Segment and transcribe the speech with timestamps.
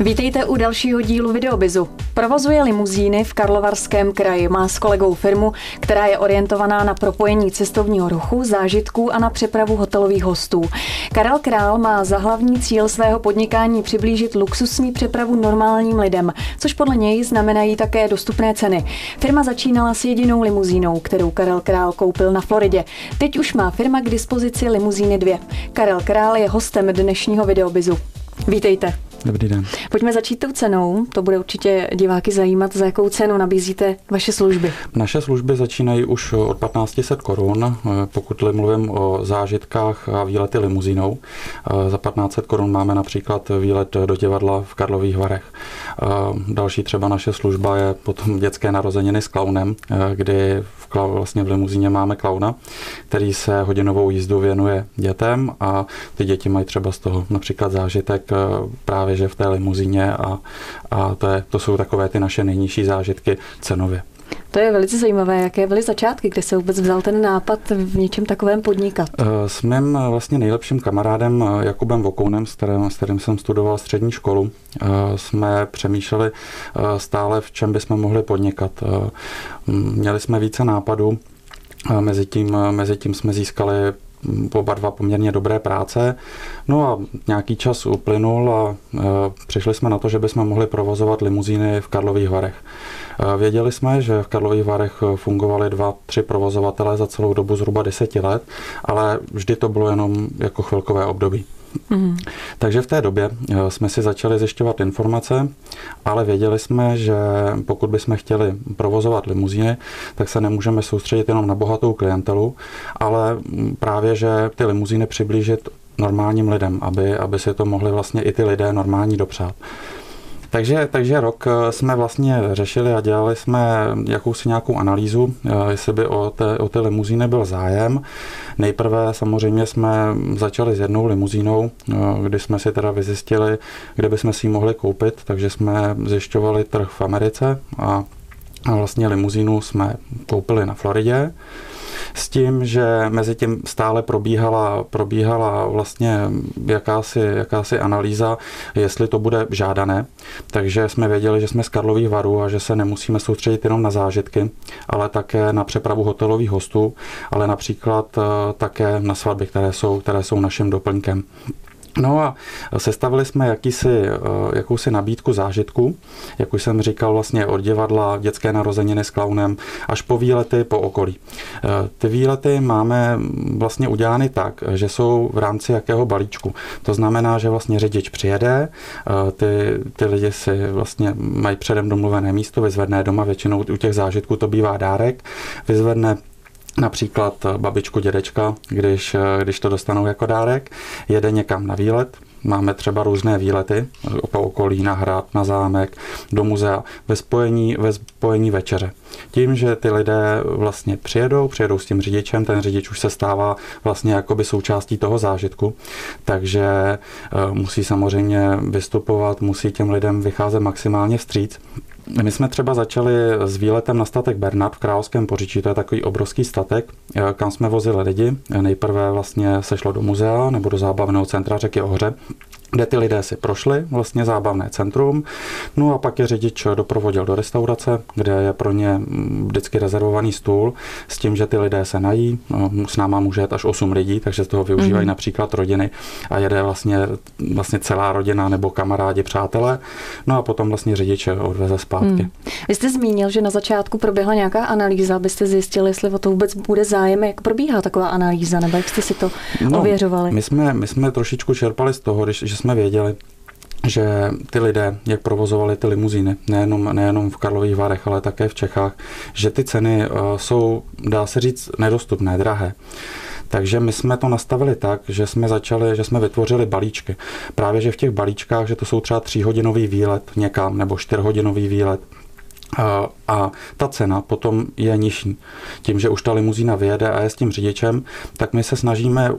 [0.00, 1.88] Vítejte u dalšího dílu Videobizu.
[2.14, 4.48] Provozuje limuzíny v Karlovarském kraji.
[4.48, 9.76] Má s kolegou firmu, která je orientovaná na propojení cestovního ruchu, zážitků a na přepravu
[9.76, 10.62] hotelových hostů.
[11.12, 16.96] Karel Král má za hlavní cíl svého podnikání přiblížit luxusní přepravu normálním lidem, což podle
[16.96, 18.84] něj znamenají také dostupné ceny.
[19.18, 22.84] Firma začínala s jedinou limuzínou, kterou Karel Král koupil na Floridě.
[23.18, 25.38] Teď už má firma k dispozici limuzíny dvě.
[25.72, 27.98] Karel Král je hostem dnešního Videobizu.
[28.48, 29.09] Vítejte.
[29.24, 29.64] Dobrý den.
[29.90, 31.06] Pojďme začít tou cenou.
[31.12, 34.72] To bude určitě diváky zajímat, za jakou cenu nabízíte vaše služby.
[34.94, 37.76] Naše služby začínají už od 1500 korun,
[38.12, 41.18] pokud mluvím o zážitkách a výlety limuzínou.
[41.88, 45.44] Za 1500 korun máme například výlet do divadla v Karlových Varech.
[46.48, 49.76] Další třeba naše služba je potom dětské narozeniny s klaunem,
[50.14, 52.54] kdy v, vlastně v limuzíně máme klauna,
[53.08, 58.30] který se hodinovou jízdu věnuje dětem a ty děti mají třeba z toho například zážitek
[58.84, 60.38] právě právě že v té limuzíně a,
[60.90, 64.02] a to, je, to jsou takové ty naše nejnižší zážitky cenově.
[64.50, 65.42] To je velice zajímavé.
[65.42, 69.08] Jaké byly začátky, kde se vůbec vzal ten nápad v něčem takovém podnikat?
[69.18, 73.38] Eh, s mým eh, vlastně nejlepším kamarádem eh, Jakubem Vokounem, s kterým, s kterým jsem
[73.38, 74.50] studoval střední školu,
[75.16, 76.30] jsme přemýšleli
[76.96, 78.70] stále, v čem bychom mohli podnikat.
[79.66, 81.18] Měli jsme více nápadů,
[82.00, 83.74] mezi tím, mezi tím jsme získali
[84.54, 86.16] oba dva poměrně dobré práce.
[86.68, 88.98] No a nějaký čas uplynul a e,
[89.46, 92.54] přišli jsme na to, že bychom mohli provozovat limuzíny v Karlových Varech.
[92.54, 97.82] E, věděli jsme, že v Karlových Varech fungovali dva, tři provozovatele za celou dobu zhruba
[97.82, 98.42] deseti let,
[98.84, 101.44] ale vždy to bylo jenom jako chvilkové období.
[101.90, 102.16] Mm.
[102.58, 105.48] Takže v té době eh, jsme si začali zjišťovat informace,
[106.04, 107.14] ale věděli jsme, že
[107.66, 109.76] pokud bychom chtěli provozovat limuzíny,
[110.14, 112.56] tak se nemůžeme soustředit jenom na bohatou klientelu,
[112.96, 113.38] ale
[113.78, 118.44] právě, že ty limuzíny přiblížit normálním lidem, aby, aby si to mohli vlastně i ty
[118.44, 119.54] lidé normální dopřát.
[120.50, 125.92] Takže, takže rok eh, jsme vlastně řešili a dělali jsme jakousi nějakou analýzu, eh, jestli
[125.92, 128.02] by o, té, o ty limuzíny byl zájem.
[128.58, 129.90] Nejprve samozřejmě jsme
[130.36, 133.58] začali s jednou limuzínou, eh, kdy jsme si teda vyzjistili,
[133.94, 138.04] kde bychom si ji mohli koupit, takže jsme zjišťovali trh v Americe a
[138.66, 139.96] vlastně limuzínu jsme
[140.26, 141.32] koupili na Floridě
[142.14, 146.20] s tím, že mezi tím stále probíhala, probíhala vlastně
[146.66, 148.38] jakási, jakási analýza,
[148.74, 150.06] jestli to bude žádané.
[150.50, 153.90] Takže jsme věděli, že jsme z Karlových varů a že se nemusíme soustředit jenom na
[153.90, 154.50] zážitky,
[154.88, 156.94] ale také na přepravu hotelových hostů,
[157.30, 158.22] ale například eh,
[158.56, 161.22] také na svatby, které jsou, které jsou naším doplňkem.
[161.98, 162.34] No a
[162.78, 164.18] sestavili jsme jakýsi, eh,
[164.56, 165.96] jakousi nabídku zážitku,
[166.38, 169.56] jak už jsem říkal, vlastně od divadla, dětské narozeniny s klaunem,
[169.88, 171.16] až po výlety po okolí.
[171.64, 173.18] Eh, ty výlety máme
[173.56, 176.54] vlastně udělány tak, že jsou v rámci jakého balíčku.
[176.82, 179.46] To znamená, že vlastně řidič přijede, eh, ty,
[179.96, 184.48] ty lidi si vlastně mají předem domluvené místo, vyzvedne doma, většinou u těch zážitků to
[184.48, 185.24] bývá dárek,
[185.68, 186.16] vyzvedne
[186.80, 190.70] například babičku, dědečka, když, když to dostanou jako dárek,
[191.08, 193.86] jede někam na výlet, Máme třeba různé výlety
[194.30, 195.96] po okolí, na hrad, na zámek,
[196.32, 198.92] do muzea, ve spojení, ve spojení večeře.
[199.30, 203.56] Tím, že ty lidé vlastně přijedou, přijedou s tím řidičem, ten řidič už se stává
[203.84, 205.74] vlastně jakoby součástí toho zážitku,
[206.24, 206.98] takže eh,
[207.52, 211.58] musí samozřejmě vystupovat, musí těm lidem vycházet maximálně vstříc.
[212.22, 213.12] My jsme třeba začali
[213.44, 217.50] s výletem na statek Bernard v Královském poříčí, to je takový obrovský statek, eh, kam
[217.50, 218.36] jsme vozili lidi.
[218.60, 222.14] Nejprve vlastně se šlo do muzea nebo do zábavného centra řeky Ohře,
[222.70, 225.24] kde ty lidé si prošli vlastně zábavné centrum,
[225.76, 229.00] no a pak je řidič doprovodil do restaurace, kde je pro ně
[229.46, 230.72] vždycky rezervovaný stůl
[231.08, 234.20] s tím, že ty lidé se nají, no, s náma může jet až 8 lidí,
[234.20, 235.08] takže z toho využívají mm-hmm.
[235.08, 235.90] například rodiny
[236.30, 236.98] a jede vlastně,
[237.54, 239.78] vlastně celá rodina nebo kamarádi, přátelé,
[240.26, 242.22] no a potom vlastně řidič odveze zpátky.
[242.22, 242.30] Mm.
[242.68, 246.54] Vy jste zmínil, že na začátku proběhla nějaká analýza, abyste zjistili, jestli o to vůbec
[246.54, 249.30] bude zájem, jak probíhá taková analýza, nebo jak jste si to
[249.70, 250.30] no, ověřovali?
[250.30, 253.14] My jsme, my jsme trošičku čerpali z toho, když, že jsme věděli,
[253.86, 258.54] že ty lidé, jak provozovali ty limuzíny, nejenom, nejenom v Karlových Varech, ale také v
[258.54, 258.98] Čechách,
[259.32, 262.72] že ty ceny uh, jsou, dá se říct, nedostupné, drahé.
[263.48, 267.16] Takže my jsme to nastavili tak, že jsme začali, že jsme vytvořili balíčky.
[267.54, 272.00] Právě, že v těch balíčkách, že to jsou třeba tříhodinový výlet někam nebo čtyřhodinový výlet,
[272.78, 272.84] uh,
[273.30, 275.38] A ta cena potom je nižší.
[275.82, 278.04] Tím, že už ta limuzína vyjede a je s tím řidičem,
[278.36, 279.32] tak my se snažíme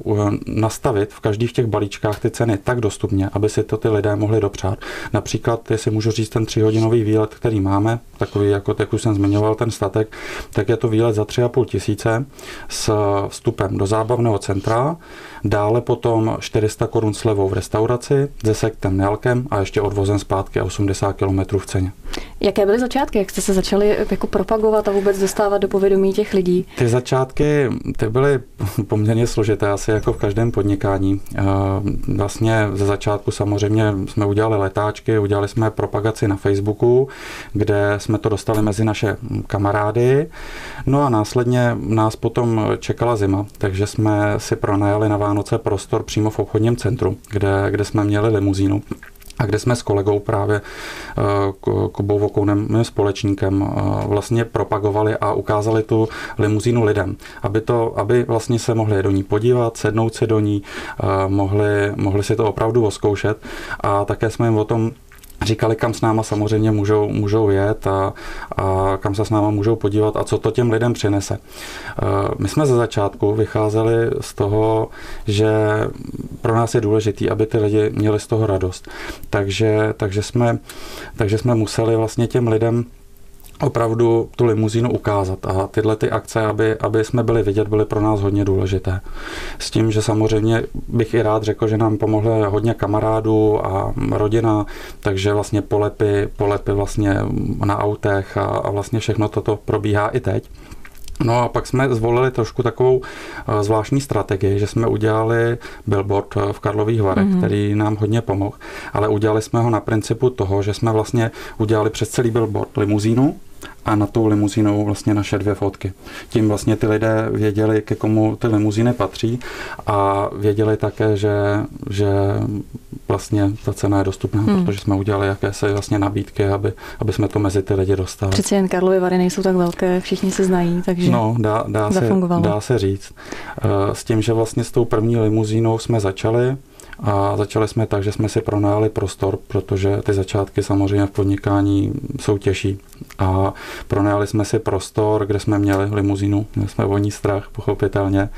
[0.47, 4.39] nastavit v každých těch balíčkách ty ceny tak dostupně, aby si to ty lidé mohli
[4.39, 4.79] dopřát.
[5.13, 9.55] Například, jestli můžu říct, ten tříhodinový výlet, který máme, takový, jako jak už jsem zmiňoval,
[9.55, 10.15] ten statek,
[10.53, 12.25] tak je to výlet za 3,5 tisíce
[12.69, 12.93] s
[13.27, 14.97] vstupem do zábavného centra,
[15.43, 20.63] dále potom 400 korun slevou v restauraci, se sektem Nelkem a ještě odvozem zpátky a
[20.63, 21.91] 80 km v ceně.
[22.39, 23.17] Jaké byly začátky?
[23.17, 26.67] Jak jste se začali jako propagovat a vůbec dostávat do povědomí těch lidí?
[26.77, 28.39] Ty začátky ty byly
[28.87, 31.21] poměrně složité, asi jako v každém podnikání.
[32.15, 37.07] Vlastně ze začátku samozřejmě jsme udělali letáčky, udělali jsme propagaci na Facebooku,
[37.53, 39.17] kde jsme to dostali mezi naše
[39.47, 40.27] kamarády.
[40.85, 46.29] No a následně nás potom čekala zima, takže jsme si pronajali na Vánoce prostor přímo
[46.29, 48.81] v obchodním centru, kde, kde jsme měli limuzínu
[49.41, 51.21] a kde jsme s kolegou právě eh,
[51.91, 58.23] Kubou Vokounem, mým společníkem, eh, vlastně propagovali a ukázali tu limuzínu lidem, aby, to, aby
[58.23, 62.45] vlastně se mohli do ní podívat, sednout si do ní, eh, mohli, mohli si to
[62.45, 63.37] opravdu oskoušet
[63.79, 64.91] a také jsme jim o tom
[65.41, 68.13] říkali, kam s náma samozřejmě můžou, můžou jet a,
[68.57, 71.37] a kam se s náma můžou podívat a co to těm lidem přinese.
[71.37, 72.05] Eh,
[72.39, 74.89] my jsme ze začátku vycházeli z toho,
[75.27, 75.51] že
[76.41, 78.87] pro nás je důležité, aby ty lidi měli z toho radost.
[79.29, 80.59] Takže, takže, jsme,
[81.15, 82.85] takže jsme museli vlastně těm lidem
[83.61, 85.45] opravdu tu limuzínu ukázat.
[85.45, 89.01] A tyhle ty akce, aby, aby jsme byli vidět, byly pro nás hodně důležité.
[89.59, 94.65] S tím, že samozřejmě bych i rád řekl, že nám pomohly hodně kamarádů a rodina,
[94.99, 97.17] takže vlastně polepy, polepy vlastně
[97.65, 100.49] na autech a, a vlastně všechno toto probíhá i teď.
[101.23, 105.57] No a pak jsme zvolili trošku takovou eh, zvláštní strategii, že jsme udělali
[105.87, 107.37] billboard eh, v Karlových Varech, mm-hmm.
[107.37, 108.55] který nám hodně pomohl,
[108.93, 113.35] ale udělali jsme ho na principu toho, že jsme vlastně udělali přes celý billboard limuzínu,
[113.85, 115.93] a na tou limuzínou vlastně naše dvě fotky.
[116.29, 119.39] Tím vlastně ty lidé věděli, ke komu ty limuzíny patří
[119.87, 121.31] a věděli také, že,
[121.89, 122.07] že
[123.07, 124.65] vlastně ta cena je dostupná, hmm.
[124.65, 128.31] protože jsme udělali jakési vlastně nabídky, aby, aby jsme to mezi ty lidi dostali.
[128.31, 132.09] Přeci jen Karlovy Vary nejsou tak velké, všichni se znají, takže no, dá, dá, se,
[132.39, 133.13] dá se říct.
[133.61, 136.57] Eh, s tím, že vlastně s tou první limuzínou jsme začali,
[137.01, 141.93] a začali jsme tak, že jsme si pronáli prostor, protože ty začátky samozřejmě v podnikání
[142.19, 142.79] jsou těžší.
[143.19, 143.53] A
[143.87, 148.29] pronajali jsme si prostor, kde jsme měli limuzínu, měli jsme voní strach, pochopitelně.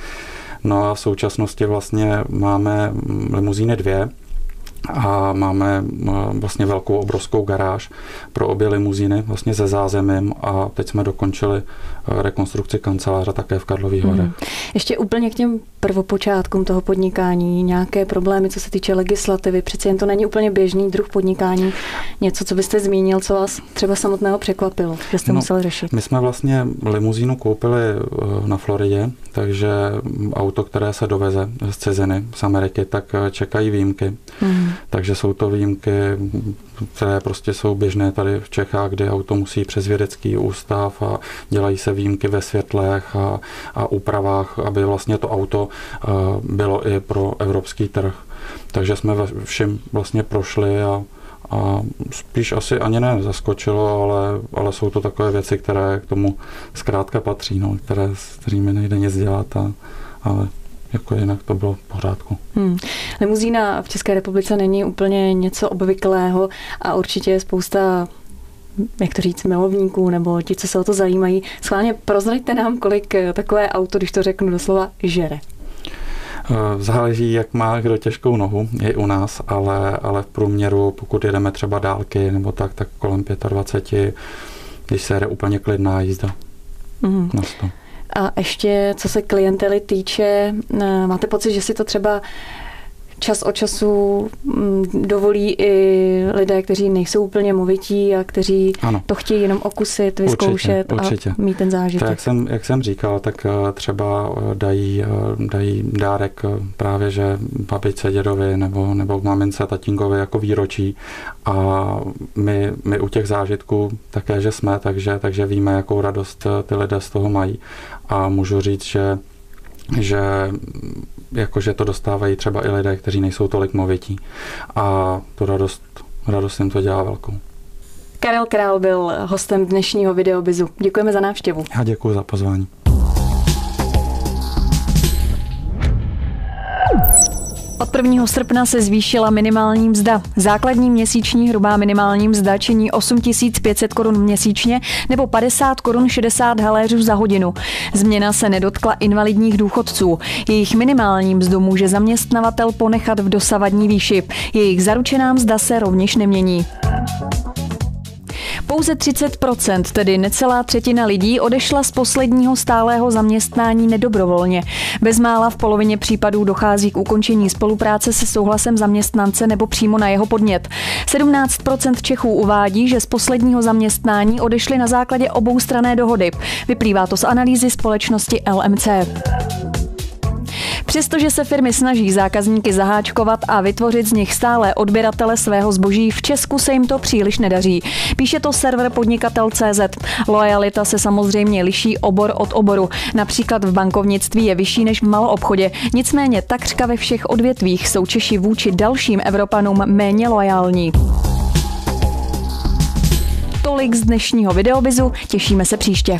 [0.64, 2.94] No a v současnosti vlastně máme
[3.34, 4.10] limuzíny dvě,
[4.90, 7.90] a máme eh, vlastně velkou obrovskou garáž
[8.34, 13.66] pro obě limuzíny vlastně ze zázemím a teď jsme dokončili eh, rekonstrukci kanceláře také v
[13.66, 14.20] Karlových Varech.
[14.20, 14.34] Hmm.
[14.74, 19.98] Ještě úplně k těm prvopočátkům toho podnikání, nějaké problémy, co se týče legislativy, přeci jen
[19.98, 21.74] to není úplně běžný druh podnikání,
[22.22, 25.94] něco, co byste zmínil, co vás třeba samotného překvapilo, že jste no, museli řešit.
[25.94, 29.70] My jsme vlastně limuzínu koupili eh, na Floridě, takže
[30.34, 34.14] auto, které se doveze z ciziny, z Ameriky, tak čekají výjimky.
[34.40, 34.73] Hmm.
[34.90, 35.92] Takže jsou to výjimky,
[36.96, 41.78] které prostě jsou běžné tady v Čechách, kdy auto musí přes vědecký ústav a dělají
[41.78, 43.40] se výjimky ve světlech a,
[43.76, 46.08] a úpravách, aby vlastně to auto eh,
[46.44, 48.16] bylo i pro evropský trh.
[48.72, 51.04] Takže jsme všem vlastně prošli a,
[51.50, 51.82] a
[52.12, 56.38] spíš asi ani ne zaskočilo, ale, ale jsou to takové věci, které k tomu
[56.74, 59.72] zkrátka patří, no, které, s kterými nejde nic dělat, a,
[60.24, 60.48] ale
[60.94, 62.38] jako jinak to bylo v pořádku.
[62.56, 62.78] Hmm.
[63.22, 66.50] Limuzína v České republice není úplně něco obvyklého
[66.82, 68.08] a určitě je spousta
[69.02, 71.44] jak to říct, milovníků nebo ti, co se o to zajímají.
[71.62, 75.40] Schválně prozraďte nám, kolik takové auto, když to řeknu doslova, žere.
[76.52, 81.24] Eh, záleží, jak má kdo těžkou nohu, je u nás, ale, ale v průměru, pokud
[81.24, 84.16] jedeme třeba dálky nebo tak, tak kolem 25,
[84.86, 86.36] když se jde úplně klidná jízda
[87.02, 87.30] mm.
[87.34, 87.70] na 100.
[88.16, 92.22] A ještě, co se klientely týče, eh, máte pocit, že si to třeba
[93.24, 95.72] čas od času mm, dovolí i
[96.34, 99.02] lidé, kteří nejsou úplně movití a kteří ano.
[99.06, 101.30] to chtějí jenom okusit, vyzkoušet určitě, určitě.
[101.30, 102.10] a mít ten zážitek.
[102.10, 105.04] Jak, jsem, jak jsem říkal, tak eh, třeba eh, dají,
[105.48, 106.42] dají dárek
[106.78, 107.38] právě, že
[107.72, 110.96] babičce, dědovi nebo, nebo mamince, tatínkovi jako výročí
[111.46, 112.00] a
[112.36, 117.02] my, my u těch zážitků také, že jsme, takže, takže víme, jakou radost ty lidé
[117.02, 117.60] z toho mají
[118.10, 119.18] a můžu říct, že
[120.00, 120.22] že
[121.34, 124.16] jakože to dostávají třeba i lidé, kteří nejsou tolik movití
[124.76, 125.82] a tu radost,
[126.28, 127.34] radost jim to dělá velkou.
[128.20, 130.70] Karel Král byl hostem dnešního videobizu.
[130.82, 131.64] Děkujeme za návštěvu.
[131.78, 132.68] Já děkuji za pozvání.
[137.94, 138.28] Od 1.
[138.28, 140.22] srpna se zvýšila minimální mzda.
[140.36, 147.14] Základní měsíční hrubá minimální mzda činí 8500 korun měsíčně nebo 50 korun 60 haléřů za
[147.14, 147.54] hodinu.
[147.94, 150.20] Změna se nedotkla invalidních důchodců.
[150.50, 154.24] Jejich minimální mzdu může zaměstnavatel ponechat v dosavadní výši.
[154.54, 156.66] Jejich zaručená mzda se rovněž nemění.
[158.74, 164.64] Pouze 30%, tedy necelá třetina lidí, odešla z posledního stálého zaměstnání nedobrovolně.
[165.02, 170.26] Bezmála v polovině případů dochází k ukončení spolupráce se souhlasem zaměstnance nebo přímo na jeho
[170.26, 170.68] podnět.
[171.06, 176.32] 17% Čechů uvádí, že z posledního zaměstnání odešli na základě oboustrané dohody.
[176.68, 178.88] Vyplývá to z analýzy společnosti LMC.
[180.94, 186.22] Přestože se firmy snaží zákazníky zaháčkovat a vytvořit z nich stále odběratele svého zboží, v
[186.22, 187.82] Česku se jim to příliš nedaří.
[188.16, 189.80] Píše to server podnikatel.cz.
[190.28, 192.90] Lojalita se samozřejmě liší obor od oboru.
[193.14, 195.72] Například v bankovnictví je vyšší než v maloobchodě.
[195.94, 200.92] Nicméně takřka ve všech odvětvích jsou Češi vůči dalším Evropanům méně lojální.
[203.64, 206.20] Tolik z dnešního videobizu, těšíme se příště.